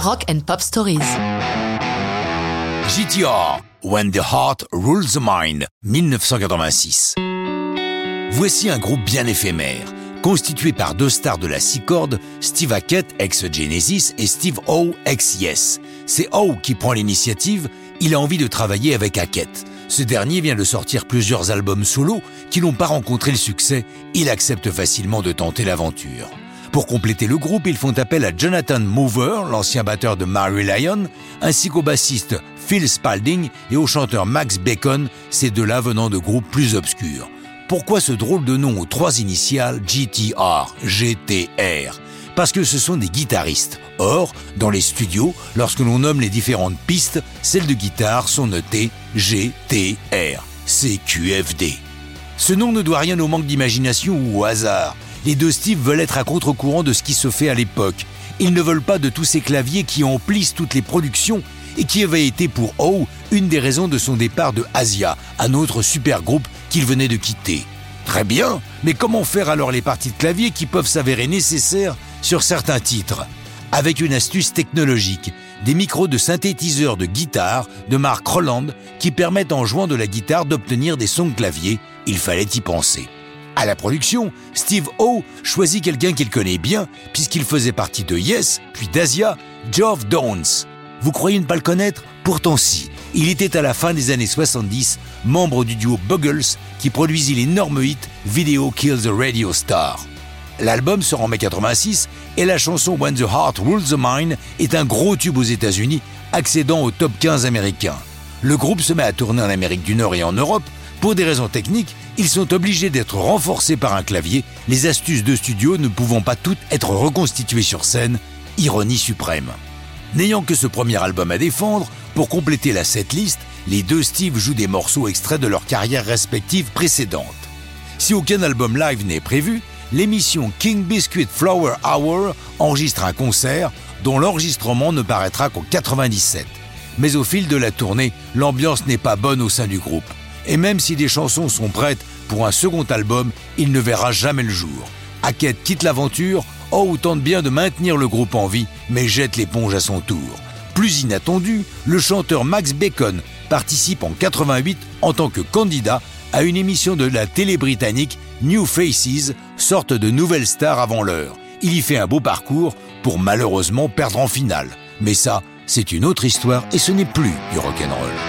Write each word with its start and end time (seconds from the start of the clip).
Rock 0.00 0.26
and 0.30 0.46
Pop 0.46 0.60
Stories. 0.60 1.00
GTR, 2.86 3.60
When 3.82 4.12
the 4.12 4.22
Heart 4.22 4.66
Rules 4.72 5.14
the 5.14 5.18
Mind, 5.20 5.66
1986. 5.82 7.16
Voici 8.30 8.70
un 8.70 8.78
groupe 8.78 9.04
bien 9.04 9.26
éphémère, 9.26 9.92
constitué 10.22 10.72
par 10.72 10.94
deux 10.94 11.08
stars 11.08 11.38
de 11.38 11.48
la 11.48 11.58
six 11.58 11.82
Steve 12.40 12.72
Hackett, 12.72 13.06
ex-Genesis, 13.18 14.14
et 14.18 14.28
Steve 14.28 14.60
Howe, 14.68 14.94
ex-Yes. 15.04 15.80
C'est 16.06 16.28
Howe 16.30 16.56
qui 16.62 16.76
prend 16.76 16.92
l'initiative, 16.92 17.68
il 18.00 18.14
a 18.14 18.20
envie 18.20 18.38
de 18.38 18.46
travailler 18.46 18.94
avec 18.94 19.18
Hackett. 19.18 19.64
Ce 19.88 20.04
dernier 20.04 20.40
vient 20.40 20.54
de 20.54 20.64
sortir 20.64 21.06
plusieurs 21.06 21.50
albums 21.50 21.84
solo 21.84 22.22
qui 22.50 22.60
n'ont 22.60 22.72
pas 22.72 22.86
rencontré 22.86 23.32
le 23.32 23.36
succès, 23.36 23.84
il 24.14 24.30
accepte 24.30 24.70
facilement 24.70 25.22
de 25.22 25.32
tenter 25.32 25.64
l'aventure. 25.64 26.30
Pour 26.72 26.86
compléter 26.86 27.26
le 27.26 27.38
groupe, 27.38 27.66
ils 27.66 27.76
font 27.76 27.96
appel 27.98 28.24
à 28.24 28.36
Jonathan 28.36 28.80
Mover, 28.80 29.42
l'ancien 29.50 29.84
batteur 29.84 30.16
de 30.16 30.24
Mary 30.24 30.64
Lyon, 30.64 31.08
ainsi 31.40 31.68
qu'au 31.68 31.82
bassiste 31.82 32.36
Phil 32.56 32.88
Spalding 32.88 33.48
et 33.70 33.76
au 33.76 33.86
chanteur 33.86 34.26
Max 34.26 34.58
Bacon, 34.58 35.08
ces 35.30 35.50
deux-là 35.50 35.80
venant 35.80 36.10
de 36.10 36.18
groupes 36.18 36.48
plus 36.50 36.74
obscurs. 36.74 37.28
Pourquoi 37.68 38.00
ce 38.00 38.12
drôle 38.12 38.44
de 38.44 38.56
nom 38.56 38.80
aux 38.80 38.86
trois 38.86 39.20
initiales 39.20 39.80
GTR, 39.86 40.74
GTR 40.84 42.00
Parce 42.36 42.52
que 42.52 42.64
ce 42.64 42.78
sont 42.78 42.96
des 42.96 43.08
guitaristes. 43.08 43.80
Or, 43.98 44.34
dans 44.56 44.70
les 44.70 44.80
studios, 44.80 45.34
lorsque 45.56 45.80
l'on 45.80 45.98
nomme 45.98 46.20
les 46.20 46.30
différentes 46.30 46.78
pistes, 46.86 47.22
celles 47.42 47.66
de 47.66 47.74
guitare 47.74 48.28
sont 48.28 48.46
notées 48.46 48.90
GTR, 49.16 50.44
CQFD. 50.66 51.74
Ce 52.36 52.52
nom 52.52 52.72
ne 52.72 52.82
doit 52.82 53.00
rien 53.00 53.18
au 53.18 53.26
manque 53.26 53.46
d'imagination 53.46 54.16
ou 54.16 54.40
au 54.40 54.44
hasard. 54.44 54.96
Les 55.26 55.34
deux 55.34 55.52
Steve 55.52 55.80
veulent 55.80 56.00
être 56.00 56.18
à 56.18 56.24
contre-courant 56.24 56.82
de 56.82 56.92
ce 56.92 57.02
qui 57.02 57.14
se 57.14 57.30
fait 57.30 57.48
à 57.48 57.54
l'époque. 57.54 58.06
Ils 58.40 58.52
ne 58.52 58.62
veulent 58.62 58.82
pas 58.82 58.98
de 58.98 59.08
tous 59.08 59.24
ces 59.24 59.40
claviers 59.40 59.84
qui 59.84 60.04
emplissent 60.04 60.54
toutes 60.54 60.74
les 60.74 60.82
productions 60.82 61.42
et 61.76 61.84
qui 61.84 62.02
avait 62.02 62.26
été 62.26 62.48
pour 62.48 62.74
O 62.78 63.06
une 63.30 63.48
des 63.48 63.58
raisons 63.58 63.88
de 63.88 63.98
son 63.98 64.16
départ 64.16 64.52
de 64.52 64.64
Asia, 64.74 65.16
un 65.38 65.54
autre 65.54 65.82
super 65.82 66.22
groupe 66.22 66.46
qu'il 66.70 66.84
venait 66.84 67.08
de 67.08 67.16
quitter. 67.16 67.64
Très 68.04 68.24
bien, 68.24 68.60
mais 68.84 68.94
comment 68.94 69.24
faire 69.24 69.50
alors 69.50 69.70
les 69.70 69.82
parties 69.82 70.10
de 70.10 70.16
clavier 70.16 70.50
qui 70.50 70.66
peuvent 70.66 70.86
s'avérer 70.86 71.26
nécessaires 71.26 71.96
sur 72.22 72.42
certains 72.42 72.80
titres? 72.80 73.26
Avec 73.70 74.00
une 74.00 74.14
astuce 74.14 74.54
technologique, 74.54 75.32
des 75.66 75.74
micros 75.74 76.08
de 76.08 76.16
synthétiseurs 76.16 76.96
de 76.96 77.04
guitare 77.04 77.66
de 77.90 77.96
marque 77.98 78.26
Roland 78.26 78.66
qui 78.98 79.10
permettent 79.10 79.52
en 79.52 79.66
jouant 79.66 79.86
de 79.86 79.94
la 79.94 80.06
guitare 80.06 80.46
d'obtenir 80.46 80.96
des 80.96 81.06
sons 81.06 81.26
de 81.26 81.34
clavier, 81.34 81.78
il 82.06 82.16
fallait 82.16 82.48
y 82.54 82.60
penser. 82.60 83.08
À 83.60 83.66
la 83.66 83.74
production, 83.74 84.30
Steve 84.54 84.88
O 85.00 85.24
choisit 85.42 85.82
quelqu'un 85.82 86.12
qu'il 86.12 86.30
connaît 86.30 86.58
bien, 86.58 86.86
puisqu'il 87.12 87.42
faisait 87.42 87.72
partie 87.72 88.04
de 88.04 88.16
Yes, 88.16 88.60
puis 88.72 88.86
d'Asia, 88.86 89.36
Geoff 89.72 90.06
Downs. 90.06 90.64
Vous 91.00 91.10
croyez 91.10 91.40
ne 91.40 91.44
pas 91.44 91.56
le 91.56 91.60
connaître? 91.60 92.04
Pourtant 92.22 92.56
si. 92.56 92.88
Il 93.14 93.28
était 93.28 93.56
à 93.56 93.62
la 93.62 93.74
fin 93.74 93.94
des 93.94 94.12
années 94.12 94.28
70 94.28 95.00
membre 95.24 95.64
du 95.64 95.74
duo 95.74 95.98
Buggles 96.08 96.54
qui 96.78 96.88
produisit 96.90 97.34
l'énorme 97.34 97.82
hit 97.82 98.08
Video 98.26 98.70
Kills 98.70 99.02
the 99.02 99.10
Radio 99.12 99.52
Star. 99.52 100.06
L'album 100.60 101.02
sort 101.02 101.22
en 101.22 101.26
mai 101.26 101.38
86 101.38 102.08
et 102.36 102.44
la 102.44 102.58
chanson 102.58 102.96
When 102.96 103.16
the 103.16 103.22
Heart 103.22 103.58
Rules 103.58 103.88
the 103.90 103.96
Mind 103.98 104.36
est 104.60 104.76
un 104.76 104.84
gros 104.84 105.16
tube 105.16 105.36
aux 105.36 105.42
États-Unis, 105.42 106.00
accédant 106.30 106.82
au 106.82 106.92
top 106.92 107.10
15 107.18 107.44
américain. 107.44 107.96
Le 108.40 108.56
groupe 108.56 108.82
se 108.82 108.92
met 108.92 109.02
à 109.02 109.12
tourner 109.12 109.42
en 109.42 109.50
Amérique 109.50 109.82
du 109.82 109.96
Nord 109.96 110.14
et 110.14 110.22
en 110.22 110.32
Europe. 110.32 110.62
Pour 111.00 111.14
des 111.14 111.24
raisons 111.24 111.48
techniques, 111.48 111.94
ils 112.16 112.28
sont 112.28 112.52
obligés 112.52 112.90
d'être 112.90 113.16
renforcés 113.16 113.76
par 113.76 113.94
un 113.94 114.02
clavier, 114.02 114.42
les 114.68 114.86
astuces 114.86 115.22
de 115.22 115.36
studio 115.36 115.76
ne 115.78 115.86
pouvant 115.86 116.22
pas 116.22 116.34
toutes 116.34 116.58
être 116.72 116.90
reconstituées 116.90 117.62
sur 117.62 117.84
scène. 117.84 118.18
Ironie 118.58 118.98
suprême. 118.98 119.52
N'ayant 120.14 120.42
que 120.42 120.56
ce 120.56 120.66
premier 120.66 120.96
album 120.96 121.30
à 121.30 121.38
défendre, 121.38 121.86
pour 122.16 122.28
compléter 122.28 122.72
la 122.72 122.82
setlist, 122.82 123.38
les 123.68 123.84
deux 123.84 124.02
Steve 124.02 124.38
jouent 124.38 124.54
des 124.54 124.66
morceaux 124.66 125.06
extraits 125.06 125.40
de 125.40 125.46
leurs 125.46 125.66
carrières 125.66 126.04
respectives 126.04 126.70
précédentes. 126.72 127.24
Si 127.98 128.12
aucun 128.12 128.42
album 128.42 128.76
live 128.76 129.06
n'est 129.06 129.20
prévu, 129.20 129.62
l'émission 129.92 130.50
King 130.58 130.82
Biscuit 130.82 131.28
Flower 131.32 131.74
Hour 131.84 132.34
enregistre 132.58 133.04
un 133.04 133.12
concert 133.12 133.70
dont 134.02 134.18
l'enregistrement 134.18 134.92
ne 134.92 135.02
paraîtra 135.02 135.48
qu'en 135.48 135.64
97. 135.70 136.44
Mais 136.98 137.14
au 137.14 137.22
fil 137.22 137.46
de 137.46 137.56
la 137.56 137.70
tournée, 137.70 138.12
l'ambiance 138.34 138.86
n'est 138.86 138.98
pas 138.98 139.14
bonne 139.14 139.42
au 139.42 139.48
sein 139.48 139.68
du 139.68 139.78
groupe. 139.78 140.02
Et 140.48 140.56
même 140.56 140.80
si 140.80 140.96
des 140.96 141.08
chansons 141.08 141.48
sont 141.48 141.68
prêtes 141.68 142.04
pour 142.26 142.46
un 142.46 142.52
second 142.52 142.84
album, 142.84 143.30
il 143.58 143.70
ne 143.70 143.78
verra 143.78 144.10
jamais 144.10 144.42
le 144.42 144.50
jour. 144.50 144.90
Hackett 145.22 145.62
quitte 145.62 145.82
l'aventure, 145.82 146.44
Oh 146.70 146.96
tente 147.00 147.20
bien 147.20 147.42
de 147.42 147.48
maintenir 147.48 147.96
le 147.96 148.08
groupe 148.08 148.34
en 148.34 148.46
vie, 148.46 148.66
mais 148.90 149.08
jette 149.08 149.36
l'éponge 149.36 149.74
à 149.74 149.80
son 149.80 150.00
tour. 150.00 150.40
Plus 150.74 151.02
inattendu, 151.02 151.64
le 151.86 151.98
chanteur 151.98 152.44
Max 152.44 152.72
Bacon 152.72 153.20
participe 153.48 154.02
en 154.02 154.10
88 154.10 154.78
en 155.02 155.12
tant 155.12 155.30
que 155.30 155.40
candidat 155.40 156.02
à 156.32 156.42
une 156.42 156.56
émission 156.56 156.94
de 156.94 157.06
la 157.06 157.26
télé 157.26 157.56
britannique 157.56 158.18
New 158.42 158.66
Faces, 158.66 159.32
sorte 159.56 159.92
de 159.92 160.10
nouvelle 160.10 160.46
star 160.46 160.78
avant 160.78 161.02
l'heure. 161.02 161.36
Il 161.62 161.72
y 161.72 161.80
fait 161.80 161.98
un 161.98 162.06
beau 162.06 162.20
parcours 162.20 162.76
pour 163.02 163.18
malheureusement 163.18 163.88
perdre 163.88 164.18
en 164.18 164.28
finale. 164.28 164.68
Mais 165.00 165.14
ça, 165.14 165.42
c'est 165.66 165.92
une 165.92 166.04
autre 166.04 166.24
histoire 166.24 166.64
et 166.72 166.78
ce 166.78 166.92
n'est 166.92 167.04
plus 167.04 167.34
du 167.52 167.58
rock'n'roll. 167.58 168.27